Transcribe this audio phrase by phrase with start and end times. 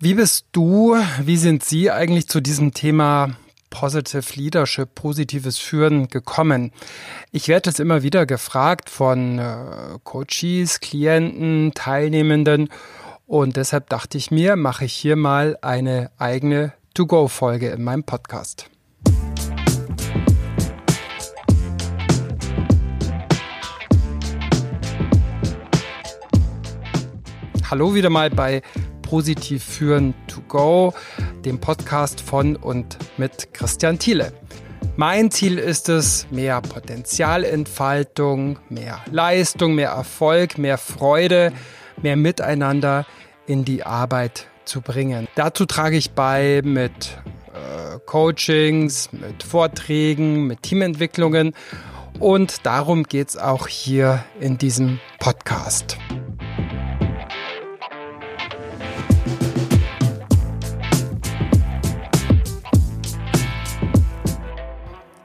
[0.00, 3.36] Wie bist du, wie sind Sie eigentlich zu diesem Thema
[3.70, 6.72] Positive Leadership, positives Führen gekommen?
[7.30, 9.54] Ich werde es immer wieder gefragt von äh,
[10.02, 12.70] Coaches, Klienten, Teilnehmenden
[13.26, 18.68] und deshalb dachte ich mir, mache ich hier mal eine eigene To-Go-Folge in meinem Podcast.
[27.70, 28.60] Hallo wieder mal bei
[29.14, 30.92] Positiv führen to go,
[31.44, 34.32] dem Podcast von und mit Christian Thiele.
[34.96, 41.52] Mein Ziel ist es, mehr Potenzialentfaltung, mehr Leistung, mehr Erfolg, mehr Freude,
[42.02, 43.06] mehr Miteinander
[43.46, 45.28] in die Arbeit zu bringen.
[45.36, 47.16] Dazu trage ich bei mit
[47.52, 51.54] äh, Coachings, mit Vorträgen, mit Teamentwicklungen
[52.18, 55.98] und darum geht es auch hier in diesem Podcast.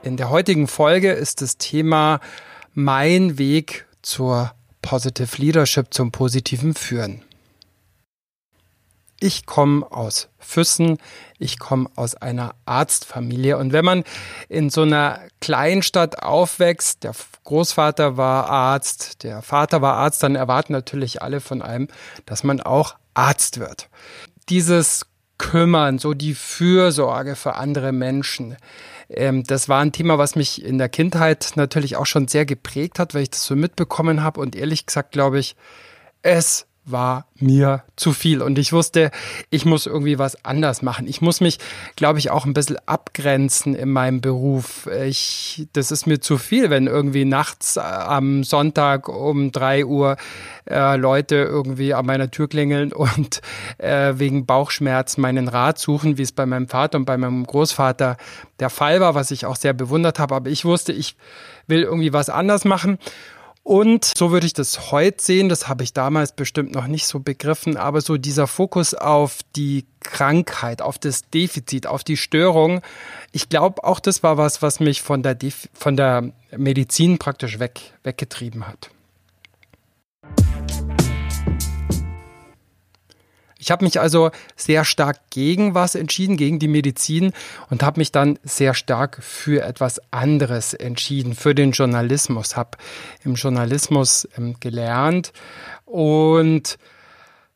[0.02, 2.22] In der heutigen Folge ist das Thema
[2.74, 7.22] mein Weg zur Positive Leadership, zum positiven Führen.
[9.20, 11.00] Ich komme aus Füssen,
[11.38, 13.58] ich komme aus einer Arztfamilie.
[13.58, 14.06] Und wenn man
[14.48, 20.72] in so einer Kleinstadt aufwächst, der Großvater war Arzt, der Vater war Arzt, dann erwarten
[20.72, 21.90] natürlich alle von einem,
[22.26, 23.90] dass man auch Arzt wird.
[24.48, 25.09] Dieses
[25.40, 28.56] Kümmern, so die Fürsorge für andere Menschen,
[29.10, 33.00] ähm, das war ein Thema, was mich in der Kindheit natürlich auch schon sehr geprägt
[33.00, 34.40] hat, weil ich das so mitbekommen habe.
[34.40, 35.56] Und ehrlich gesagt glaube ich,
[36.22, 39.12] es war mir zu viel und ich wusste,
[39.50, 41.08] ich muss irgendwie was anders machen.
[41.08, 41.60] Ich muss mich,
[41.96, 44.88] glaube ich, auch ein bisschen abgrenzen in meinem Beruf.
[45.06, 50.18] Ich, das ist mir zu viel, wenn irgendwie nachts äh, am Sonntag um drei Uhr
[50.70, 53.42] äh, Leute irgendwie an meiner Tür klingeln und
[53.78, 58.18] äh, wegen Bauchschmerzen meinen Rat suchen, wie es bei meinem Vater und bei meinem Großvater
[58.60, 60.36] der Fall war, was ich auch sehr bewundert habe.
[60.36, 61.16] Aber ich wusste, ich
[61.68, 62.98] will irgendwie was anders machen.
[63.70, 67.20] Und so würde ich das heute sehen, das habe ich damals bestimmt noch nicht so
[67.20, 72.82] begriffen, aber so dieser Fokus auf die Krankheit, auf das Defizit, auf die Störung,
[73.32, 77.60] ich glaube auch das war was, was mich von der, Def von der Medizin praktisch
[77.60, 78.90] weg, weggetrieben hat.
[83.70, 87.34] Ich habe mich also sehr stark gegen was entschieden, gegen die Medizin
[87.70, 92.58] und habe mich dann sehr stark für etwas anderes entschieden, für den Journalismus.
[92.58, 92.80] Habe
[93.24, 95.34] im Journalismus ähm, gelernt
[95.86, 96.80] und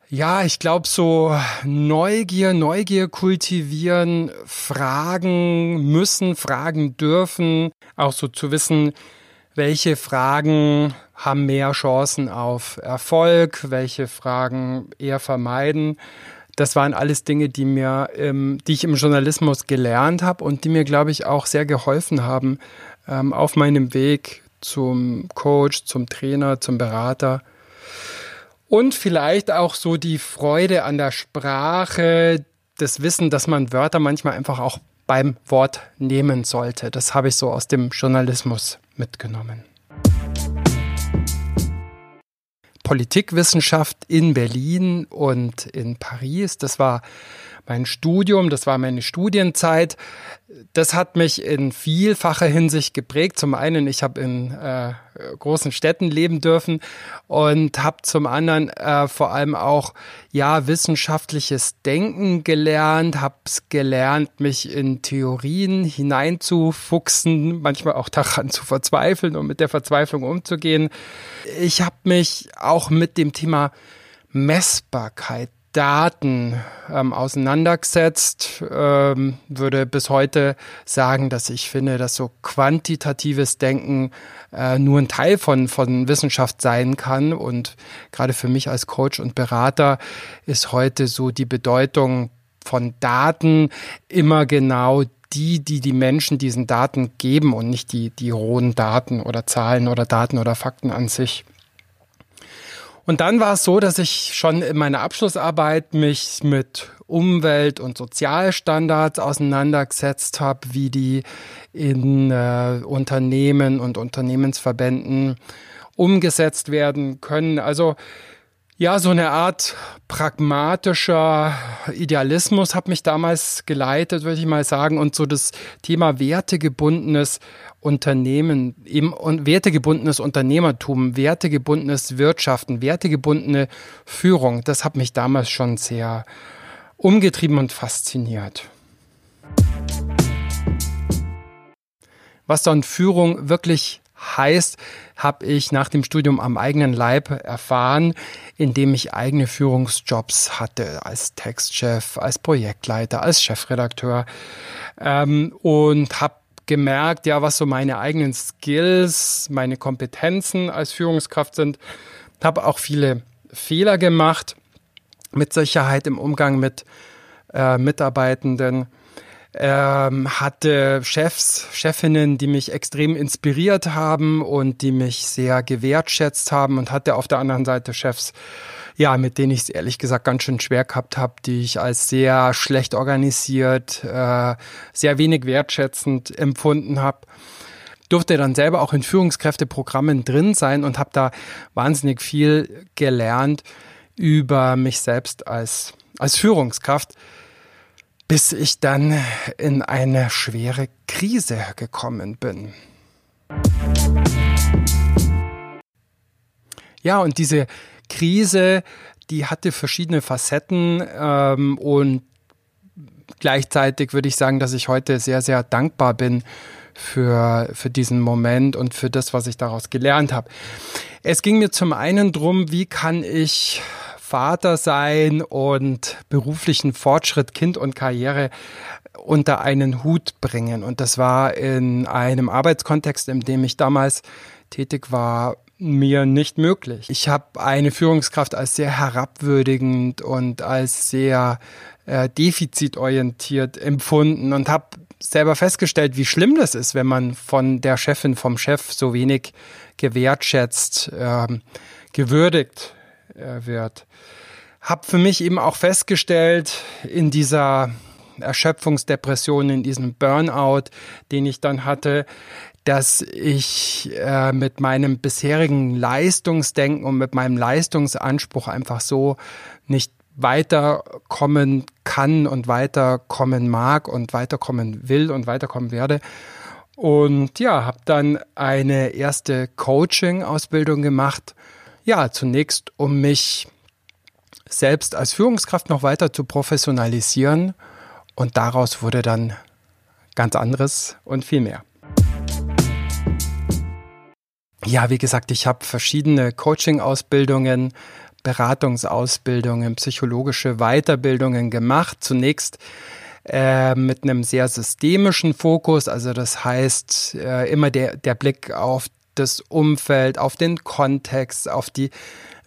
[0.08, 8.94] ja, ich glaube so Neugier, Neugier kultivieren, fragen müssen, fragen dürfen, auch so zu wissen,
[9.56, 10.94] welche Fragen
[11.26, 15.98] haben mehr Chancen auf Erfolg, welche Fragen eher vermeiden.
[16.56, 20.70] Das waren alles Dinge, die mir, ähm, die ich im Journalismus gelernt habe und die
[20.70, 22.60] mir, glaube ich, auch sehr geholfen haben
[23.08, 27.42] ähm, auf meinem Weg zum Coach, zum Trainer, zum Berater.
[28.68, 32.46] Und vielleicht auch so die Freude an der Sprache,
[32.78, 36.90] das Wissen, dass man Wörter manchmal einfach auch beim Wort nehmen sollte.
[36.92, 39.64] Das habe ich so aus dem Journalismus mitgenommen.
[42.84, 46.58] Politikwissenschaft in Berlin und in Paris.
[46.58, 47.02] Das war
[47.66, 49.96] mein Studium, das war meine Studienzeit.
[50.74, 53.40] Das hat mich in vielfacher Hinsicht geprägt.
[53.40, 54.94] Zum einen, ich habe in äh,
[55.40, 56.80] großen Städten leben dürfen
[57.28, 59.94] und habe zum anderen äh, vor allem auch
[60.32, 68.66] ja wissenschaftliches Denken gelernt, habe es gelernt, mich in Theorien hineinzufuchsen, manchmal auch daran zu
[68.66, 70.90] verzweifeln und mit der Verzweiflung umzugehen.
[71.60, 73.72] Ich habe mich auch mit dem Thema
[74.32, 83.58] Messbarkeit Daten ähm, auseinandergesetzt, ähm, würde bis heute sagen, dass ich finde, dass so quantitatives
[83.58, 84.12] Denken
[84.54, 87.34] äh, nur ein Teil von, von Wissenschaft sein kann.
[87.34, 87.76] Und
[88.12, 89.98] gerade für mich als Coach und Berater
[90.46, 92.30] ist heute so die Bedeutung
[92.64, 93.70] von Daten
[94.08, 95.04] immer genau
[95.34, 99.88] die, die die Menschen diesen Daten geben und nicht die, die rohen Daten oder Zahlen
[99.88, 101.44] oder Daten oder Fakten an sich.
[103.06, 107.98] Und dann war es so, dass ich schon in meiner Abschlussarbeit mich mit Umwelt- und
[107.98, 111.24] Sozialstandards auseinandergesetzt habe, wie die
[111.74, 115.36] in äh, Unternehmen und Unternehmensverbänden
[115.96, 117.60] umgesetzt werden können.
[117.60, 117.96] Also
[118.78, 119.76] ja, so eine Art
[120.08, 121.54] pragmatischer
[121.94, 124.98] Idealismus hat mich damals geleitet, würde ich mal sagen.
[124.98, 125.52] Und so das
[125.84, 127.40] Thema wertegebundenes
[127.80, 133.68] Unternehmen, eben und wertegebundenes Unternehmertum, wertegebundenes Wirtschaften, wertegebundene
[134.06, 136.26] Führung, das hat mich damals schon sehr
[136.98, 138.70] umgetrieben und fasziniert.
[142.48, 144.03] Was dann Führung wirklich
[144.38, 144.78] heißt,
[145.16, 148.14] habe ich nach dem Studium am eigenen Leib erfahren,
[148.58, 154.26] indem ich eigene Führungsjobs hatte, als Textchef, als Projektleiter, als Chefredakteur
[155.00, 156.36] ähm, und habe
[156.66, 161.78] gemerkt, ja, was so meine eigenen Skills, meine Kompetenzen als Führungskraft sind.
[162.44, 163.22] Habe auch viele
[163.52, 164.56] Fehler gemacht,
[165.32, 166.86] mit Sicherheit im Umgang mit
[167.54, 168.88] äh, Mitarbeitenden
[169.56, 176.78] ähm, hatte Chefs, Chefinnen, die mich extrem inspiriert haben und die mich sehr gewertschätzt haben
[176.78, 178.34] und hatte auf der anderen Seite Chefs,
[178.96, 182.10] ja, mit denen ich es ehrlich gesagt ganz schön schwer gehabt habe, die ich als
[182.10, 184.56] sehr schlecht organisiert, äh,
[184.92, 187.20] sehr wenig wertschätzend empfunden habe
[188.10, 191.32] durfte dann selber auch in Führungskräfteprogrammen drin sein und habe da
[191.74, 193.64] wahnsinnig viel gelernt
[194.16, 197.16] über mich selbst als, als Führungskraft
[198.34, 199.16] bis ich dann
[199.60, 202.74] in eine schwere Krise gekommen bin.
[207.04, 207.68] Ja, und diese
[208.10, 208.82] Krise,
[209.30, 212.24] die hatte verschiedene Facetten ähm, und
[213.40, 216.44] gleichzeitig würde ich sagen, dass ich heute sehr, sehr dankbar bin
[216.96, 220.50] für, für diesen Moment und für das, was ich daraus gelernt habe.
[221.22, 223.84] Es ging mir zum einen drum, wie kann ich
[224.34, 228.50] Vater sein und beruflichen Fortschritt, Kind und Karriere
[229.24, 230.84] unter einen Hut bringen.
[230.84, 234.24] Und das war in einem Arbeitskontext, in dem ich damals
[234.72, 237.12] tätig war, mir nicht möglich.
[237.12, 241.60] Ich habe eine Führungskraft als sehr herabwürdigend und als sehr
[242.08, 247.98] äh, defizitorientiert empfunden und habe selber festgestellt, wie schlimm das ist, wenn man von der
[247.98, 249.54] Chefin, vom Chef so wenig
[249.98, 251.46] gewertschätzt, äh,
[252.14, 252.96] gewürdigt
[253.36, 254.06] wird.
[254.82, 257.92] Hab für mich eben auch festgestellt, in dieser
[258.40, 260.84] Erschöpfungsdepression, in diesem Burnout,
[261.32, 262.26] den ich dann hatte,
[262.84, 269.38] dass ich äh, mit meinem bisherigen Leistungsdenken und mit meinem Leistungsanspruch einfach so
[269.88, 276.20] nicht weiterkommen kann und weiterkommen mag und weiterkommen will und weiterkommen werde.
[276.96, 281.56] Und ja, habe dann eine erste Coaching-Ausbildung gemacht
[282.04, 283.68] ja, zunächst, um mich
[284.70, 287.74] selbst als Führungskraft noch weiter zu professionalisieren
[288.36, 289.54] und daraus wurde dann
[290.36, 291.84] ganz anderes und viel mehr.
[294.86, 297.94] Ja, wie gesagt, ich habe verschiedene Coaching-Ausbildungen,
[298.44, 302.18] Beratungsausbildungen, psychologische Weiterbildungen gemacht.
[302.20, 302.80] Zunächst
[303.46, 309.08] äh, mit einem sehr systemischen Fokus, also das heißt äh, immer der, der Blick auf
[309.36, 312.10] das Umfeld, auf den Kontext, auf die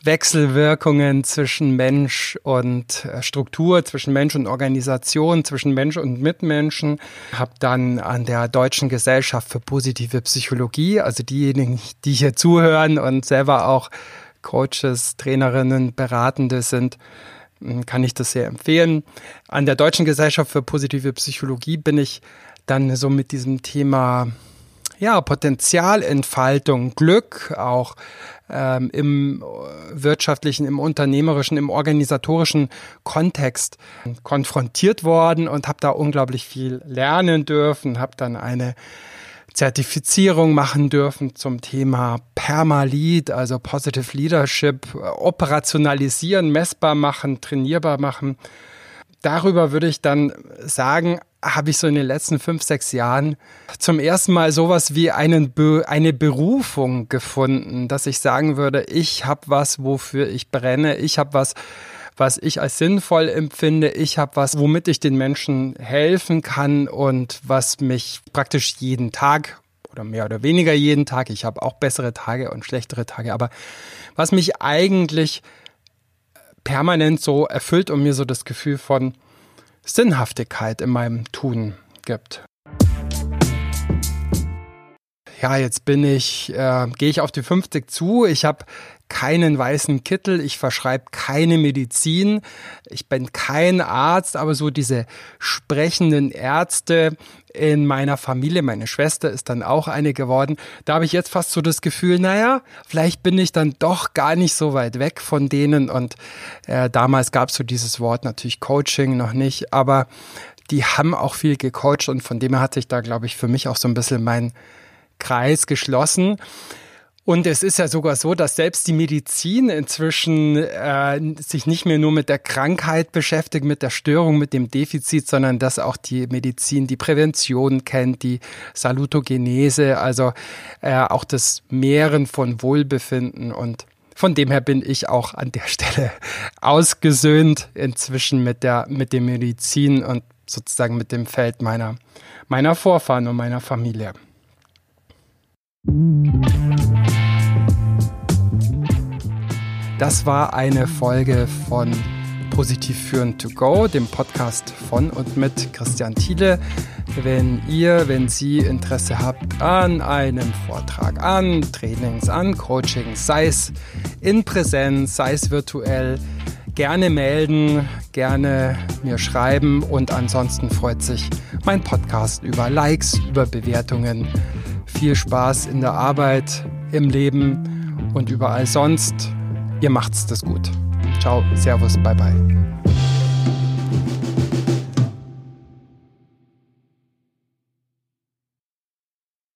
[0.07, 6.99] Wechselwirkungen zwischen Mensch und äh, Struktur, zwischen Mensch und Organisation, zwischen Mensch und Mitmenschen.
[7.33, 13.25] Habe dann an der Deutschen Gesellschaft für positive Psychologie, also diejenigen, die hier zuhören und
[13.25, 13.91] selber auch
[14.43, 16.99] Coaches, Trainerinnen, Beratende sind,
[17.61, 19.03] hm, kann ich das sehr empfehlen.
[19.49, 22.23] An der Deutschen Gesellschaft für positive Psychologie bin ich
[22.67, 24.29] dann so mit diesem Thema
[24.99, 27.97] ja, Potenzialentfaltung, Glück auch
[28.49, 29.45] ähm, im
[29.93, 32.69] wirtschaftlichen, im unternehmerischen, im organisatorischen
[33.03, 33.79] Kontext
[34.23, 38.75] konfrontiert worden und habe da unglaublich viel lernen dürfen, habe dann eine
[39.57, 48.37] Zertifizierung machen dürfen zum Thema Permalead, also Positive Leadership, operationalisieren, messbar machen, trainierbar machen.
[49.23, 53.37] Darüber würde ich dann sagen, habe ich so in den letzten fünf, sechs Jahren
[53.79, 59.25] zum ersten Mal sowas wie einen Be eine Berufung gefunden, dass ich sagen würde, ich
[59.25, 61.55] habe was, wofür ich brenne, ich habe was,
[62.17, 67.41] was ich als sinnvoll empfinde, ich habe was, womit ich den Menschen helfen kann und
[67.43, 69.61] was mich praktisch jeden Tag
[69.93, 73.51] oder mehr oder weniger jeden Tag, ich habe auch bessere Tage und schlechtere Tage, aber
[74.15, 75.43] was mich eigentlich
[76.65, 79.15] permanent so erfüllt und mir so das Gefühl von
[79.87, 81.75] Sinnhaftigkeit in meinem Tun
[82.05, 82.45] gibt.
[85.43, 88.25] Ja, jetzt bin ich, äh, gehe ich auf die 50 zu.
[88.25, 88.65] Ich habe
[89.09, 92.41] keinen weißen Kittel, ich verschreibe keine Medizin,
[92.87, 95.07] ich bin kein Arzt, aber so diese
[95.39, 97.17] sprechenden Ärzte
[97.55, 101.53] in meiner Familie, meine Schwester ist dann auch eine geworden, da habe ich jetzt fast
[101.53, 105.49] so das Gefühl, naja, vielleicht bin ich dann doch gar nicht so weit weg von
[105.49, 105.89] denen.
[105.89, 106.17] Und
[106.67, 110.09] äh, damals gab es so dieses Wort natürlich Coaching noch nicht, aber
[110.71, 113.49] die haben auch viel gecoacht und von dem her hat sich da, glaube ich, für
[113.49, 114.53] mich auch so ein bisschen mein
[115.19, 116.37] Kreis geschlossen.
[117.27, 121.99] Und es ist ja sogar so, dass selbst die Medizin inzwischen äh, sich nicht mehr
[121.99, 126.29] nur mit der Krankheit beschäftigt, mit der Störung, mit dem Defizit, sondern dass auch die
[126.29, 128.39] Medizin die Prävention kennt, die
[128.75, 130.35] Salutogenese, also
[130.83, 133.51] äh, auch das Mehren von Wohlbefinden.
[133.51, 136.13] Und von dem her bin ich auch an der Stelle
[136.61, 141.97] ausgesöhnt inzwischen mit der, mit der Medizin und sozusagen mit dem Feld meiner,
[142.47, 144.13] meiner Vorfahren und meiner Familie.
[149.99, 151.91] Das war eine Folge von
[152.51, 156.59] Positiv führen to go, dem Podcast von und mit Christian Thiele.
[157.23, 163.73] Wenn ihr, wenn Sie Interesse habt an einem Vortrag, an Trainings, an Coachings, sei es
[164.21, 166.19] in Präsenz, sei es virtuell,
[166.75, 171.29] gerne melden, gerne mir schreiben und ansonsten freut sich
[171.65, 174.29] mein Podcast über Likes, über Bewertungen.
[174.99, 179.15] Viel Spaß in der Arbeit, im Leben und überall sonst.
[179.83, 180.71] Ihr macht's das gut.
[181.21, 182.35] Ciao, Servus, bye bye.